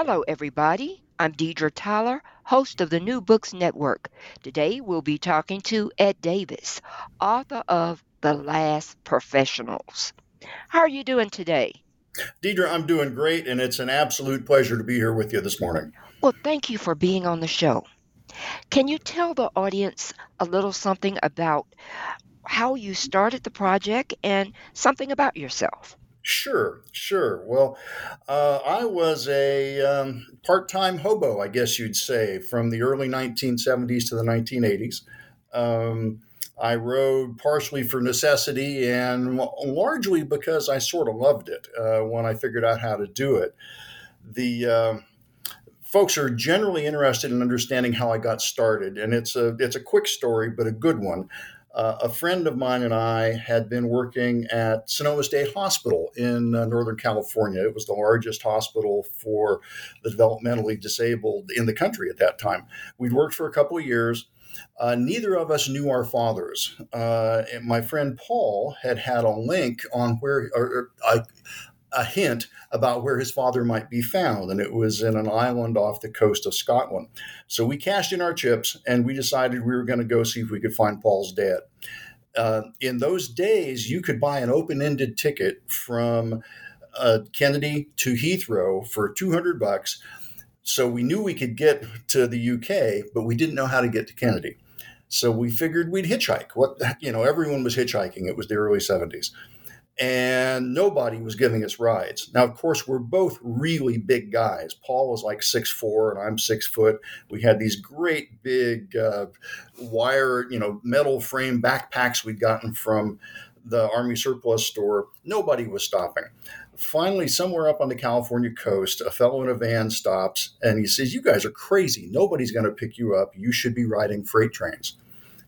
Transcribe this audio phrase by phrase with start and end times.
[0.00, 1.02] Hello, everybody.
[1.18, 4.08] I'm Deidre Tyler, host of the New Books Network.
[4.44, 6.80] Today we'll be talking to Ed Davis,
[7.20, 10.12] author of The Last Professionals.
[10.68, 11.82] How are you doing today?
[12.40, 15.60] Deidre, I'm doing great, and it's an absolute pleasure to be here with you this
[15.60, 15.92] morning.
[16.22, 17.82] Well, thank you for being on the show.
[18.70, 21.66] Can you tell the audience a little something about
[22.44, 25.97] how you started the project and something about yourself?
[26.28, 27.42] Sure, sure.
[27.46, 27.78] Well,
[28.28, 33.08] uh, I was a um, part time hobo, I guess you'd say, from the early
[33.08, 35.04] 1970s to the 1980s.
[35.54, 36.20] Um,
[36.60, 42.26] I rode partially for necessity and largely because I sort of loved it uh, when
[42.26, 43.56] I figured out how to do it.
[44.30, 44.98] The uh,
[45.82, 49.80] folks are generally interested in understanding how I got started, and it's a it's a
[49.80, 51.28] quick story, but a good one.
[51.74, 56.54] Uh, a friend of mine and I had been working at Sonoma State Hospital in
[56.54, 57.62] uh, Northern California.
[57.62, 59.60] It was the largest hospital for
[60.02, 62.66] the developmentally disabled in the country at that time.
[62.96, 64.26] We'd worked for a couple of years.
[64.80, 66.74] Uh, neither of us knew our fathers.
[66.92, 71.24] Uh, my friend Paul had had a link on where, or, or
[71.92, 75.76] a hint about where his father might be found, and it was in an island
[75.76, 77.08] off the coast of Scotland.
[77.46, 80.40] So we cashed in our chips and we decided we were going to go see
[80.40, 81.60] if we could find Paul's dad.
[82.36, 86.42] Uh, in those days, you could buy an open ended ticket from
[86.98, 90.02] uh, Kennedy to Heathrow for 200 bucks.
[90.62, 93.88] So we knew we could get to the UK, but we didn't know how to
[93.88, 94.58] get to Kennedy.
[95.08, 96.50] So we figured we'd hitchhike.
[96.54, 98.28] What you know, everyone was hitchhiking.
[98.28, 99.30] It was the early 70s
[100.00, 102.30] and nobody was giving us rides.
[102.32, 104.74] Now, of course, we're both really big guys.
[104.74, 107.00] Paul was like six four, and I'm six foot.
[107.30, 109.26] We had these great big uh,
[109.80, 113.18] wire, you know, metal frame backpacks we'd gotten from
[113.64, 115.08] the Army surplus store.
[115.24, 116.24] Nobody was stopping.
[116.76, 120.86] Finally, somewhere up on the California coast, a fellow in a van stops and he
[120.86, 122.08] says, You guys are crazy.
[122.10, 123.32] Nobody's going to pick you up.
[123.36, 124.96] You should be riding freight trains.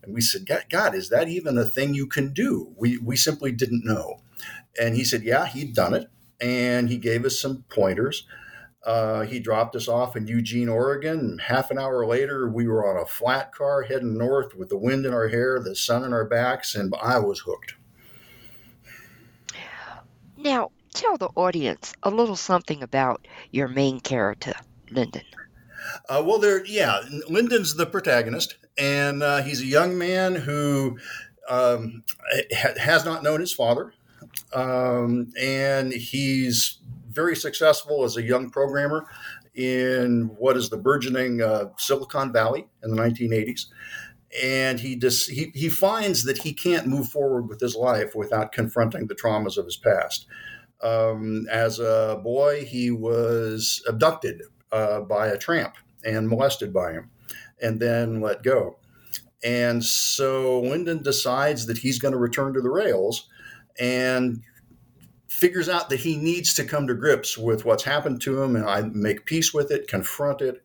[0.02, 2.72] And we said, God, is that even a thing you can do?
[2.76, 4.20] We, we simply didn't know.
[4.78, 6.08] And he said, yeah, he'd done it.
[6.40, 8.26] And he gave us some pointers.
[8.84, 11.38] Uh, he dropped us off in Eugene, Oregon.
[11.38, 15.04] Half an hour later, we were on a flat car heading north with the wind
[15.04, 17.74] in our hair, the sun in our backs, and I was hooked.
[20.38, 24.54] Now, tell the audience a little something about your main character,
[24.90, 25.24] Lyndon.
[26.08, 30.98] Uh, well, there, yeah, Lyndon's the protagonist, and uh, he's a young man who
[31.50, 32.02] um,
[32.54, 33.92] ha- has not known his father
[34.52, 36.78] um, and he's
[37.08, 39.06] very successful as a young programmer
[39.54, 43.66] in what is the burgeoning uh, Silicon Valley in the 1980s.
[44.42, 48.52] And he, dis- he he finds that he can't move forward with his life without
[48.52, 50.26] confronting the traumas of his past.
[50.82, 57.10] Um, as a boy, he was abducted uh, by a tramp and molested by him,
[57.60, 58.78] and then let go.
[59.42, 63.28] And so Lyndon decides that he's going to return to the rails
[63.80, 64.42] and
[65.28, 68.66] figures out that he needs to come to grips with what's happened to him and
[68.66, 70.62] I make peace with it, confront it.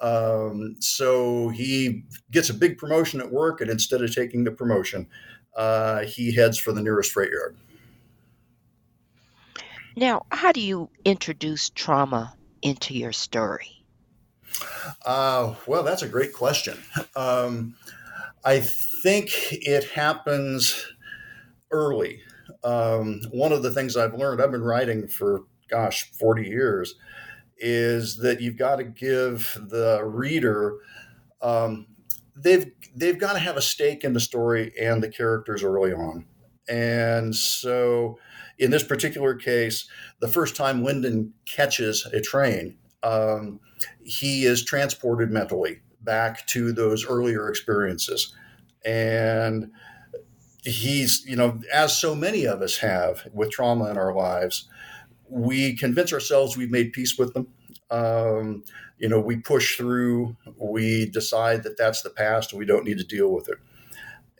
[0.00, 5.08] Um, so he gets a big promotion at work, and instead of taking the promotion,
[5.56, 7.56] uh, he heads for the nearest freight yard.
[9.96, 13.84] Now, how do you introduce trauma into your story?
[15.06, 16.76] Uh, well, that's a great question.
[17.16, 17.76] Um,
[18.44, 20.92] I think it happens
[21.70, 22.22] early.
[22.64, 26.94] Um, one of the things I've learned, I've been writing for, gosh, 40 years,
[27.58, 30.78] is that you've got to give the reader,
[31.42, 31.86] um,
[32.34, 36.24] they've, they've got to have a stake in the story and the characters early on.
[36.68, 38.18] And so
[38.58, 39.86] in this particular case,
[40.20, 43.60] the first time Lyndon catches a train, um,
[44.02, 48.34] he is transported mentally back to those earlier experiences.
[48.84, 49.70] And
[50.64, 54.68] he's, you know, as so many of us have with trauma in our lives,
[55.28, 57.48] we convince ourselves we've made peace with them.
[57.90, 58.64] Um,
[58.98, 62.98] you know, we push through, we decide that that's the past and we don't need
[62.98, 63.58] to deal with it.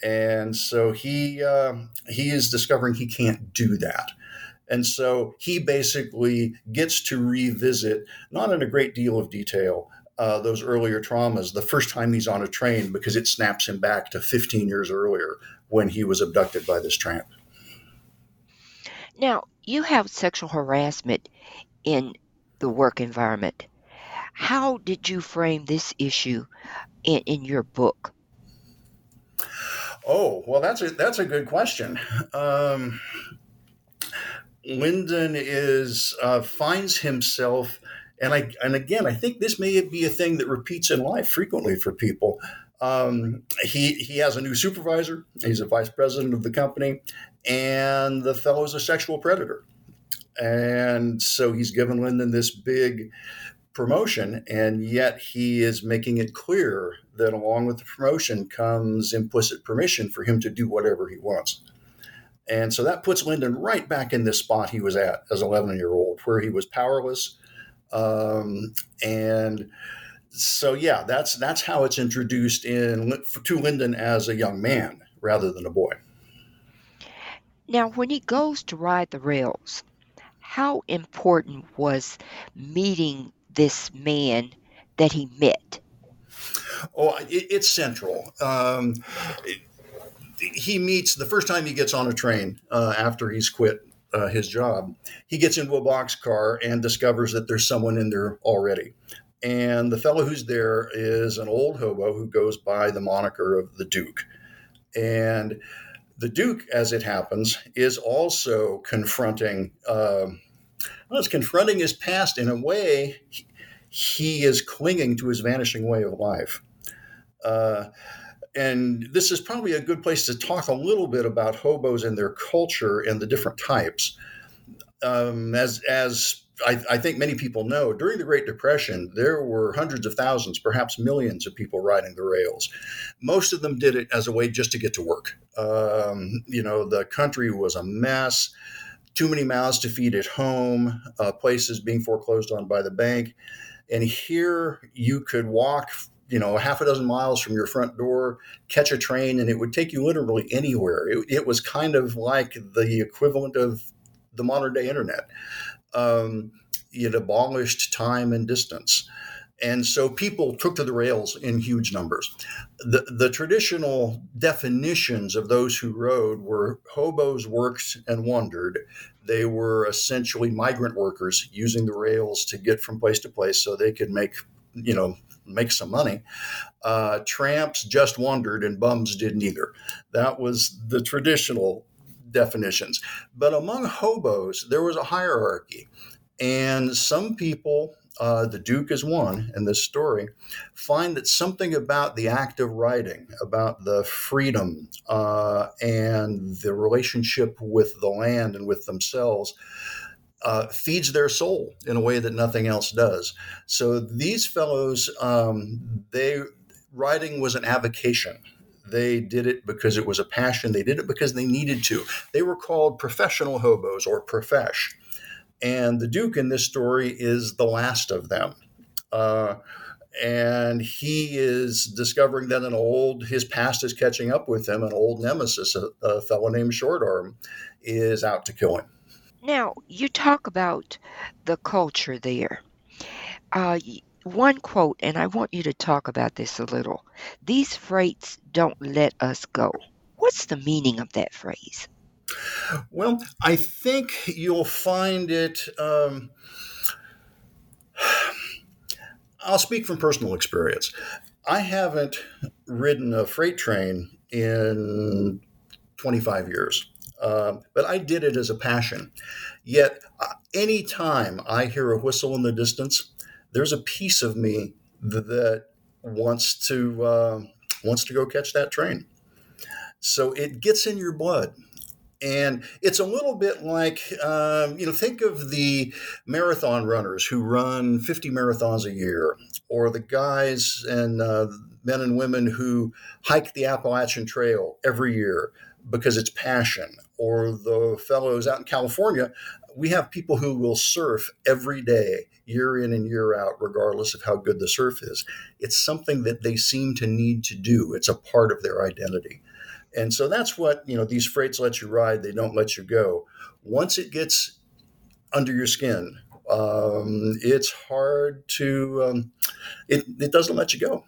[0.03, 1.75] And so he uh,
[2.09, 4.11] he is discovering he can't do that.
[4.69, 10.41] And so he basically gets to revisit, not in a great deal of detail, uh,
[10.41, 14.11] those earlier traumas the first time he's on a train because it snaps him back
[14.11, 15.37] to 15 years earlier
[15.75, 17.27] when he was abducted by this tramp.
[19.19, 21.29] Now, you have sexual harassment
[21.83, 22.13] in
[22.61, 23.67] the work environment.
[24.35, 26.47] How did you frame this issue
[27.03, 28.13] in, in your book?
[30.07, 31.99] Oh, well, that's a that's a good question.
[32.33, 33.01] Um,
[34.65, 37.81] Lyndon is uh, finds himself,
[38.23, 41.29] and I and again, I think this may be a thing that repeats in life
[41.29, 42.39] frequently for people.
[42.81, 45.25] Um, he he has a new supervisor.
[45.43, 47.01] He's a vice president of the company,
[47.47, 49.65] and the fellow is a sexual predator.
[50.41, 53.11] And so he's given Lyndon this big
[53.73, 59.65] promotion, and yet he is making it clear that along with the promotion comes implicit
[59.65, 61.61] permission for him to do whatever he wants.
[62.49, 65.77] And so that puts Lyndon right back in this spot he was at as 11
[65.77, 67.37] year old, where he was powerless.
[67.93, 69.71] Um, and
[70.35, 75.53] so, yeah, that's that's how it's introduced in to Lyndon as a young man rather
[75.53, 75.93] than a boy.
[77.69, 79.85] Now, when he goes to ride the rails,
[80.41, 82.19] how important was
[82.55, 84.53] meeting this man
[84.97, 85.81] that he met?
[86.97, 88.33] Oh, it, it's central.
[88.41, 88.95] Um,
[89.45, 89.63] it,
[90.39, 93.81] he meets the first time he gets on a train uh, after he's quit
[94.13, 94.95] uh, his job.
[95.27, 98.95] He gets into a boxcar and discovers that there's someone in there already.
[99.45, 103.77] And the fellow who's there is an old hobo who goes by the moniker of
[103.77, 104.25] the Duke.
[104.97, 105.61] And
[106.17, 109.73] the Duke, as it happens, is also confronting.
[109.87, 110.41] Um,
[111.11, 113.21] well, it's confronting his past in a way.
[113.29, 113.47] He,
[113.91, 116.63] he is clinging to his vanishing way of life.
[117.45, 117.87] Uh,
[118.57, 122.17] and this is probably a good place to talk a little bit about hobos and
[122.17, 124.17] their culture and the different types.
[125.03, 129.73] Um, as as I, I, think many people know, during the Great Depression, there were
[129.73, 132.69] hundreds of thousands, perhaps millions of people riding the rails.
[133.21, 135.37] Most of them did it as a way just to get to work.
[135.57, 138.55] Um, you know, the country was a mess,
[139.15, 143.35] too many mouths to feed at home, uh, places being foreclosed on by the bank.
[143.91, 145.91] And here you could walk
[146.29, 149.59] you know, half a dozen miles from your front door, catch a train, and it
[149.59, 151.07] would take you literally anywhere.
[151.09, 153.83] It, it was kind of like the equivalent of
[154.35, 155.29] the modern day internet.
[155.95, 156.53] Um,
[156.93, 159.09] it abolished time and distance.
[159.63, 162.35] And so people took to the rails in huge numbers.
[162.81, 168.81] The, the traditional definitions of those who rode were hobos worked and wandered.
[169.27, 173.77] They were essentially migrant workers using the rails to get from place to place so
[173.77, 174.35] they could make,
[174.75, 176.23] you know, make some money.
[176.83, 179.73] Uh, tramps just wandered and bums didn't either.
[180.13, 181.87] That was the traditional
[182.35, 183.01] definitions.
[183.35, 185.89] But among hobos, there was a hierarchy.
[186.41, 190.29] And some people, uh, the Duke is one in this story,
[190.75, 197.57] find that something about the act of writing, about the freedom uh, and the relationship
[197.61, 199.55] with the land and with themselves,
[200.43, 203.35] uh, feeds their soul in a way that nothing else does.
[203.67, 206.43] So these fellows, um, they
[206.93, 208.39] writing was an avocation.
[208.95, 210.71] They did it because it was a passion.
[210.71, 212.05] They did it because they needed to.
[212.33, 214.97] They were called professional hobos or profesh.
[215.61, 218.55] And the Duke in this story is the last of them.
[219.11, 219.57] Uh,
[220.23, 224.85] and he is discovering that an old his past is catching up with him.
[224.85, 227.37] An old nemesis, a, a fellow named Short Arm,
[227.83, 228.87] is out to kill him.
[229.43, 230.99] Now, you talk about
[231.47, 232.63] the culture there.
[233.53, 233.81] Uh,
[234.25, 237.05] one quote, and I want you to talk about this a little.
[237.43, 239.71] These freights don't let us go.
[240.17, 241.89] What's the meaning of that phrase?
[242.91, 245.61] Well, I think you'll find it.
[245.79, 246.31] Um,
[249.45, 250.93] I'll speak from personal experience.
[251.47, 252.17] I haven't
[252.67, 255.41] ridden a freight train in
[255.99, 256.91] 25 years,
[257.23, 259.13] uh, but I did it as a passion.
[259.63, 263.14] Yet, uh, anytime I hear a whistle in the distance,
[263.55, 265.65] there's a piece of me that, that
[266.03, 267.41] wants to uh,
[267.83, 269.07] wants to go catch that train.
[270.01, 271.55] So it gets in your blood.
[272.23, 275.93] And it's a little bit like, um, you know, think of the
[276.27, 279.37] marathon runners who run 50 marathons a year,
[279.69, 281.49] or the guys and uh,
[281.85, 282.95] men and women who
[283.25, 285.53] hike the Appalachian Trail every year
[285.91, 289.31] because it's passion, or the fellows out in California.
[289.77, 294.23] We have people who will surf every day, year in and year out, regardless of
[294.23, 295.25] how good the surf is.
[295.59, 299.43] It's something that they seem to need to do, it's a part of their identity.
[299.97, 302.83] And so that's what, you know, these freights let you ride, they don't let you
[302.83, 303.27] go.
[303.63, 304.59] Once it gets
[305.33, 306.19] under your skin,
[306.51, 309.33] um, it's hard to, um,
[309.89, 311.05] it, it doesn't let you go.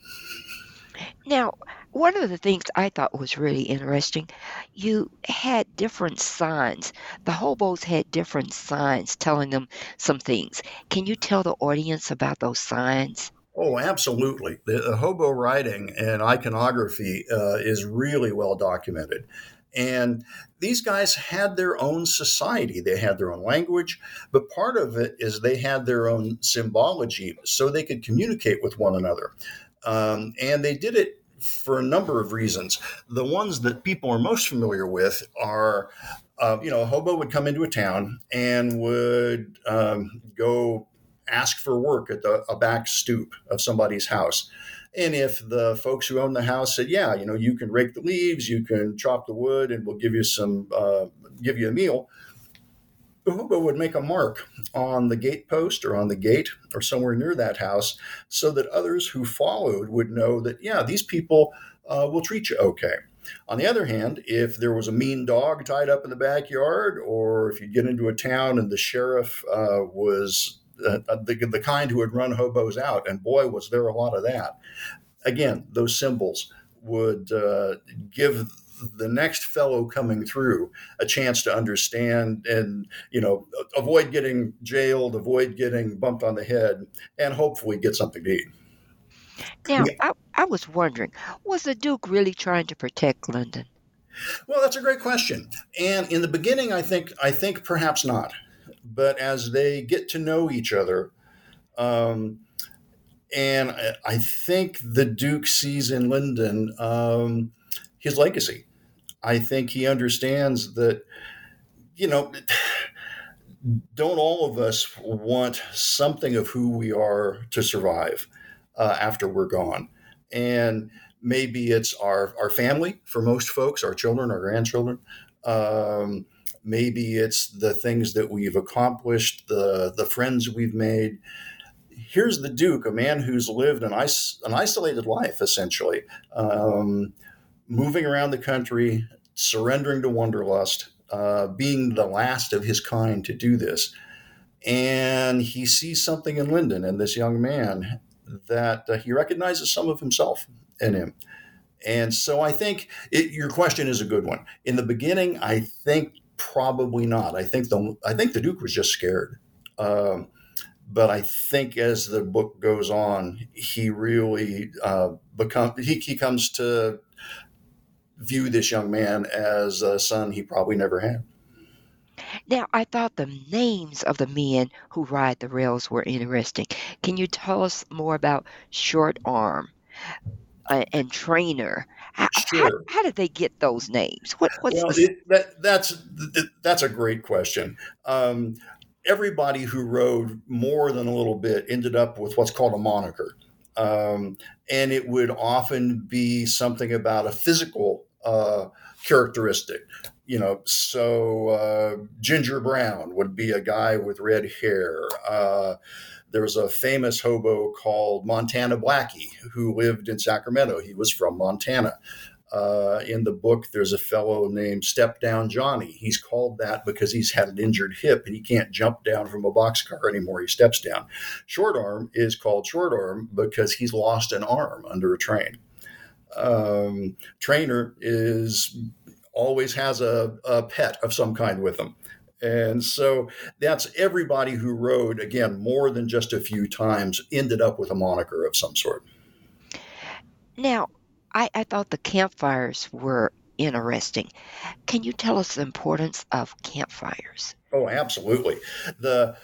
[1.26, 1.53] Now,
[1.93, 4.29] one of the things I thought was really interesting,
[4.75, 6.93] you had different signs.
[7.25, 10.62] The hobos had different signs telling them some things.
[10.91, 13.33] Can you tell the audience about those signs?
[13.57, 14.59] Oh, absolutely.
[14.67, 19.26] The, the hobo writing and iconography uh, is really well documented.
[19.75, 20.25] And
[20.61, 22.81] these guys had their own society.
[22.81, 24.00] They had their own language,
[24.33, 28.79] but part of it is they had their own symbology so they could communicate with
[28.79, 29.33] one another.
[29.87, 32.81] Um, and they did it for a number of reasons.
[33.09, 35.90] The ones that people are most familiar with are,
[36.38, 40.88] uh, you know, a hobo would come into a town and would um, go
[41.28, 44.50] ask for work at the a back stoop of somebody's house.
[44.97, 47.95] And if the folks who own the house said, "Yeah, you know, you can rake
[47.95, 51.07] the leaves, you can chop the wood, and we'll give you some, uh,
[51.43, 52.09] give you a meal,"
[53.33, 57.35] hobo would make a mark on the gatepost or on the gate or somewhere near
[57.35, 61.52] that house, so that others who followed would know that, yeah, these people
[61.88, 62.95] uh, will treat you okay.
[63.49, 66.99] On the other hand, if there was a mean dog tied up in the backyard,
[67.04, 71.61] or if you get into a town and the sheriff uh, was uh, the, the
[71.61, 74.59] kind who would run hobos out, and boy, was there a lot of that.
[75.25, 76.52] Again, those symbols
[76.83, 77.76] would uh,
[78.11, 78.49] give
[78.97, 85.14] the next fellow coming through a chance to understand and you know avoid getting jailed
[85.14, 86.87] avoid getting bumped on the head
[87.18, 88.47] and hopefully get something to eat.
[89.68, 89.95] Now yeah.
[90.00, 91.12] I, I was wondering
[91.45, 93.66] was the duke really trying to protect Lyndon?
[94.47, 95.49] Well that's a great question.
[95.78, 98.33] And in the beginning i think i think perhaps not.
[98.85, 101.11] But as they get to know each other,
[101.76, 102.38] um,
[103.35, 103.75] and
[104.06, 107.52] I think the Duke sees in Lyndon um,
[108.07, 108.65] his legacy.
[109.23, 111.03] I think he understands that,
[111.97, 112.33] you know,
[113.95, 118.29] don't all of us want something of who we are to survive
[118.77, 119.89] uh, after we're gone?
[120.31, 125.01] And maybe it's our, our family for most folks, our children, our grandchildren.
[125.45, 126.27] Um,
[126.63, 131.19] maybe it's the things that we've accomplished, the the friends we've made.
[131.91, 136.03] Here's the Duke, a man who's lived an, is- an isolated life, essentially,
[136.35, 137.13] um,
[137.69, 143.35] moving around the country, surrendering to wanderlust, uh, being the last of his kind to
[143.35, 143.95] do this.
[144.65, 148.01] And he sees something in Lyndon and this young man
[148.49, 150.47] that uh, he recognizes some of himself
[150.81, 151.15] in him.
[151.87, 154.45] And so I think it, your question is a good one.
[154.65, 157.35] In the beginning, I think Probably not.
[157.35, 159.39] I think the I think the Duke was just scared.
[159.79, 160.29] Um,
[160.89, 166.51] but I think as the book goes on, he really uh, become he, he comes
[166.53, 167.01] to
[168.19, 171.25] view this young man as a son he probably never had.
[172.49, 176.67] Now, I thought the names of the men who ride the rails were interesting.
[177.03, 179.69] Can you tell us more about Short Arm
[180.71, 182.65] uh, and Trainer how, sure.
[182.65, 184.33] how, how, did they get those names?
[184.39, 186.03] What, what's well, it, that, that's
[186.63, 187.77] that's a great question.
[188.07, 188.55] Um,
[189.05, 193.37] everybody who rode more than a little bit ended up with what's called a moniker,
[193.77, 194.39] um,
[194.71, 198.68] and it would often be something about a physical uh,
[199.06, 199.83] characteristic.
[200.26, 205.00] You know, so uh, Ginger Brown would be a guy with red hair.
[205.26, 205.76] Uh,
[206.33, 210.80] there's a famous hobo called Montana Blackie who lived in Sacramento.
[210.80, 211.95] He was from Montana.
[212.52, 215.92] Uh, in the book, there's a fellow named Step Down Johnny.
[215.92, 219.45] He's called that because he's had an injured hip and he can't jump down from
[219.45, 220.40] a boxcar anymore.
[220.40, 221.06] He steps down.
[221.47, 225.59] Short Arm is called Short Arm because he's lost an arm under a train.
[226.37, 228.76] Um, trainer is
[229.33, 231.95] always has a, a pet of some kind with them.
[232.43, 237.78] And so that's everybody who rode, again, more than just a few times, ended up
[237.78, 239.05] with a moniker of some sort.
[240.57, 240.88] Now,
[241.35, 244.28] I, I thought the campfires were interesting.
[244.87, 247.55] Can you tell us the importance of campfires?
[247.73, 248.57] Oh, absolutely.
[249.00, 249.37] The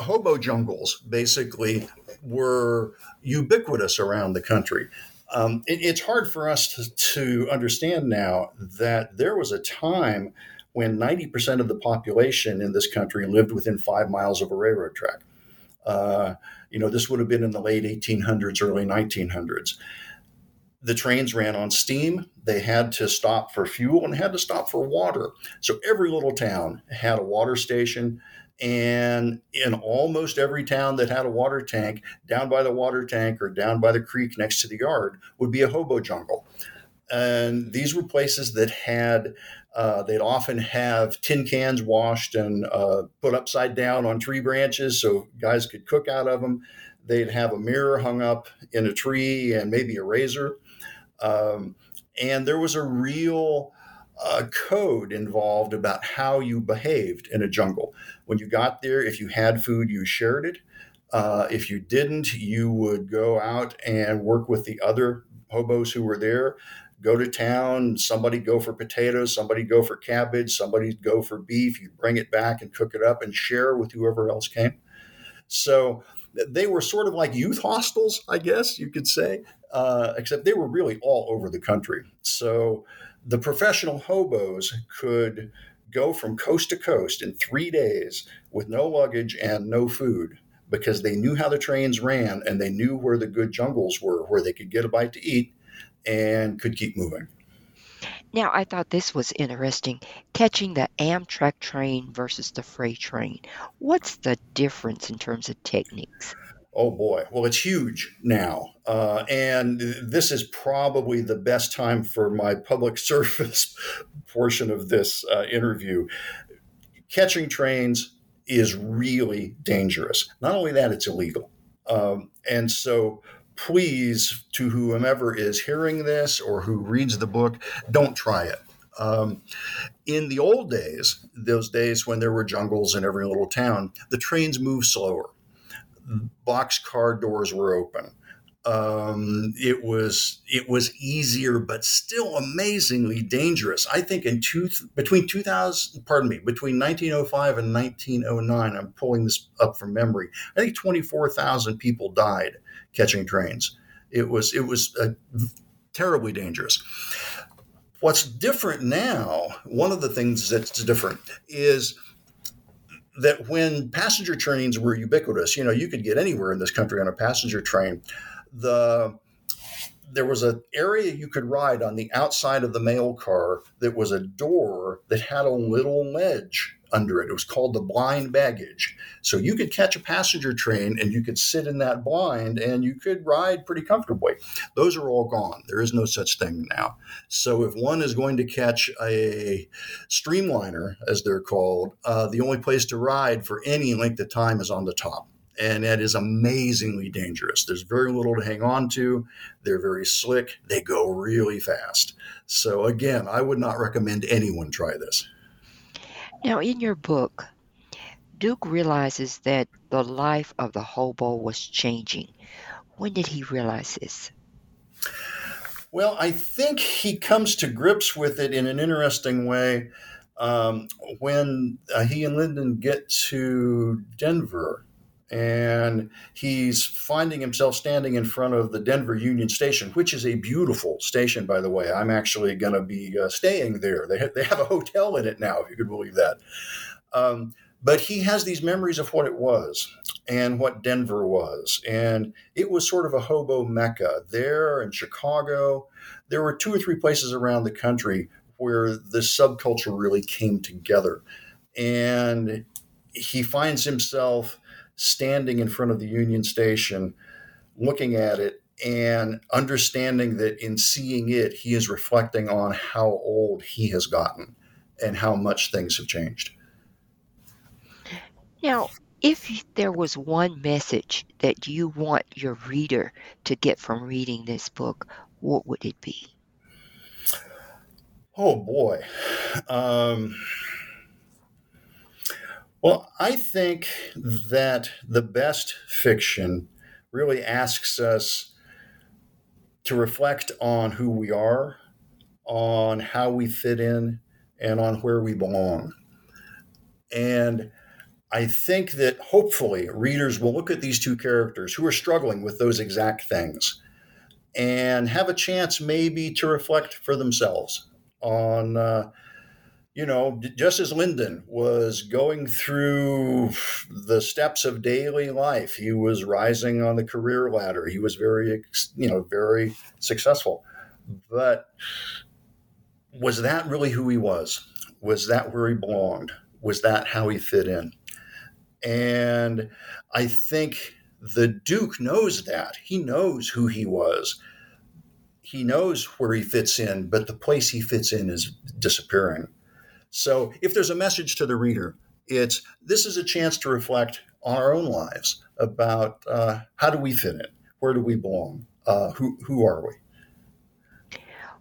[0.00, 1.88] hobo jungles basically
[2.22, 4.88] were ubiquitous around the country.
[5.34, 10.32] Um, it, it's hard for us to, to understand now that there was a time
[10.72, 14.94] when 90% of the population in this country lived within five miles of a railroad
[14.94, 15.20] track.
[15.84, 16.34] Uh,
[16.70, 19.76] you know, this would have been in the late 1800s, early 1900s.
[20.82, 22.26] The trains ran on steam.
[22.42, 25.30] They had to stop for fuel and had to stop for water.
[25.60, 28.20] So every little town had a water station.
[28.60, 33.42] And in almost every town that had a water tank, down by the water tank
[33.42, 36.46] or down by the creek next to the yard would be a hobo jungle.
[37.10, 39.34] And these were places that had
[39.74, 45.00] uh, they'd often have tin cans washed and uh, put upside down on tree branches
[45.00, 46.60] so guys could cook out of them.
[47.06, 50.58] They'd have a mirror hung up in a tree and maybe a razor.
[51.20, 51.74] Um,
[52.20, 53.72] and there was a real
[54.22, 57.94] uh, code involved about how you behaved in a jungle.
[58.26, 60.58] When you got there, if you had food, you shared it.
[61.12, 66.02] Uh, if you didn't, you would go out and work with the other hobos who
[66.02, 66.56] were there
[67.04, 71.80] go to town, somebody go for potatoes, somebody go for cabbage, somebody go for beef.
[71.80, 74.80] You bring it back and cook it up and share with whoever else came.
[75.46, 76.02] So
[76.48, 79.42] they were sort of like youth hostels, I guess you could say,
[79.74, 82.04] uh, except they were really all over the country.
[82.22, 82.86] So
[83.26, 85.50] the professional hobos could
[85.90, 90.38] go from coast to coast in three days with no luggage and no food
[90.70, 94.22] because they knew how the trains ran and they knew where the good jungles were,
[94.24, 95.52] where they could get a bite to eat
[96.06, 97.26] and could keep moving.
[98.32, 100.00] Now, I thought this was interesting
[100.32, 103.40] catching the Amtrak train versus the freight train.
[103.78, 106.34] What's the difference in terms of techniques?
[106.74, 107.24] Oh boy.
[107.30, 108.74] Well, it's huge now.
[108.86, 113.76] Uh, and this is probably the best time for my public service
[114.26, 116.08] portion of this uh, interview.
[117.08, 120.28] Catching trains is really dangerous.
[120.40, 121.50] Not only that, it's illegal.
[121.88, 123.22] Um, and so
[123.56, 128.58] please, to whomever is hearing this or who reads the book, don't try it.
[128.98, 129.42] Um,
[130.06, 134.18] in the old days, those days when there were jungles in every little town, the
[134.18, 135.30] trains moved slower.
[136.44, 138.14] Box car doors were open.
[138.66, 143.86] Um, it was it was easier, but still amazingly dangerous.
[143.92, 149.48] I think in two between 2000, pardon me, between 1905 and 1909, I'm pulling this
[149.60, 150.30] up from memory.
[150.56, 152.56] I think 24,000 people died
[152.94, 153.76] catching trains.
[154.10, 155.10] It was it was uh,
[155.92, 156.82] terribly dangerous.
[158.00, 159.48] What's different now?
[159.64, 161.98] One of the things that's different is
[163.18, 167.00] that when passenger trains were ubiquitous, you know, you could get anywhere in this country
[167.00, 168.02] on a passenger train.
[168.52, 169.18] The
[170.14, 173.96] there was an area you could ride on the outside of the mail car that
[173.96, 177.28] was a door that had a little ledge under it.
[177.28, 178.96] It was called the blind baggage.
[179.20, 182.84] So you could catch a passenger train and you could sit in that blind and
[182.84, 184.34] you could ride pretty comfortably.
[184.76, 185.64] Those are all gone.
[185.66, 186.96] There is no such thing now.
[187.28, 189.68] So if one is going to catch a
[190.08, 194.60] streamliner, as they're called, uh, the only place to ride for any length of time
[194.60, 195.28] is on the top
[195.60, 197.64] and that is amazingly dangerous.
[197.64, 199.26] There's very little to hang on to.
[199.62, 200.58] They're very slick.
[200.68, 202.14] They go really fast.
[202.46, 205.26] So again, I would not recommend anyone try this.
[206.44, 207.46] Now, in your book,
[208.38, 212.28] Duke realizes that the life of the hobo was changing.
[212.96, 214.30] When did he realize this?
[215.90, 219.90] Well, I think he comes to grips with it in an interesting way
[220.38, 220.88] um,
[221.20, 224.84] when uh, he and Lyndon get to Denver
[225.34, 230.36] and he's finding himself standing in front of the Denver Union Station, which is a
[230.36, 231.90] beautiful station, by the way.
[231.90, 234.06] I'm actually going to be uh, staying there.
[234.08, 236.38] They have, they have a hotel in it now, if you could believe that.
[237.12, 239.92] Um, but he has these memories of what it was
[240.28, 241.82] and what Denver was.
[241.88, 244.20] And it was sort of a hobo mecca.
[244.30, 245.88] There in Chicago,
[246.28, 251.22] there were two or three places around the country where the subculture really came together.
[251.76, 252.66] And
[253.12, 254.60] he finds himself
[254.96, 257.14] standing in front of the Union Station,
[257.76, 263.62] looking at it and understanding that in seeing it, he is reflecting on how old
[263.62, 264.56] he has gotten
[265.02, 266.50] and how much things have changed.
[268.62, 268.88] Now,
[269.20, 273.12] if there was one message that you want your reader
[273.44, 275.06] to get from reading this book,
[275.40, 276.26] what would it be?
[278.36, 279.00] Oh boy.
[279.68, 280.34] Um,
[282.84, 283.88] well, I think
[284.50, 286.68] that the best fiction
[287.12, 288.52] really asks us
[289.84, 291.76] to reflect on who we are,
[292.44, 294.20] on how we fit in,
[294.60, 295.94] and on where we belong.
[297.10, 297.70] And
[298.30, 302.58] I think that hopefully readers will look at these two characters who are struggling with
[302.58, 303.80] those exact things
[304.54, 307.88] and have a chance maybe to reflect for themselves
[308.20, 309.10] on, uh,
[309.94, 313.50] you know, just as Lyndon was going through
[313.88, 317.86] the steps of daily life, he was rising on the career ladder.
[317.86, 318.64] He was very,
[318.96, 320.64] you know, very successful.
[321.30, 321.68] But
[323.12, 324.66] was that really who he was?
[325.00, 326.32] Was that where he belonged?
[326.60, 327.92] Was that how he fit in?
[328.84, 329.70] And
[330.12, 332.76] I think the Duke knows that.
[332.82, 334.40] He knows who he was.
[335.42, 339.46] He knows where he fits in, but the place he fits in is disappearing.
[340.16, 341.96] So if there's a message to the reader,
[342.28, 346.98] it's this is a chance to reflect on our own lives about uh, how do
[346.98, 347.46] we fit in?
[347.80, 348.64] Where do we belong?
[348.86, 351.18] Uh, who, who are we?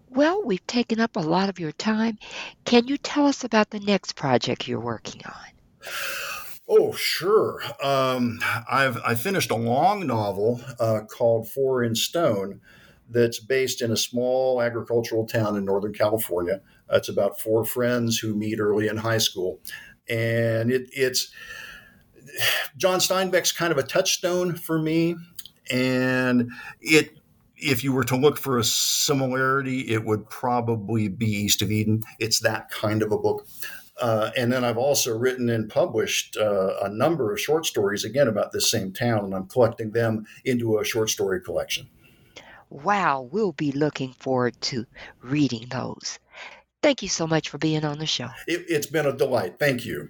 [0.08, 2.20] Well, we've taken up a lot of your time.
[2.64, 5.90] Can you tell us about the next project you're working on?
[6.70, 7.60] Oh, sure.
[7.82, 8.40] Um,
[8.70, 12.62] I've I finished a long novel uh, called Four in Stone
[13.10, 16.62] that's based in a small agricultural town in Northern California.
[16.94, 19.60] It's about four friends who meet early in high school,
[20.10, 21.32] and it, it's
[22.78, 25.16] John Steinbeck's kind of a touchstone for me,
[25.72, 26.52] and
[26.82, 27.18] it
[27.64, 32.04] if you were to look for a similarity, it would probably be East of Eden.
[32.20, 33.48] It's that kind of a book.
[34.02, 38.28] Uh, and then I've also written and published uh, a number of short stories, again,
[38.28, 41.88] about this same town, and I'm collecting them into a short story collection.
[42.70, 44.86] Wow, we'll be looking forward to
[45.22, 46.18] reading those.
[46.84, 48.30] Thank you so much for being on the show.
[48.46, 49.58] It, it's been a delight.
[49.58, 50.10] Thank you.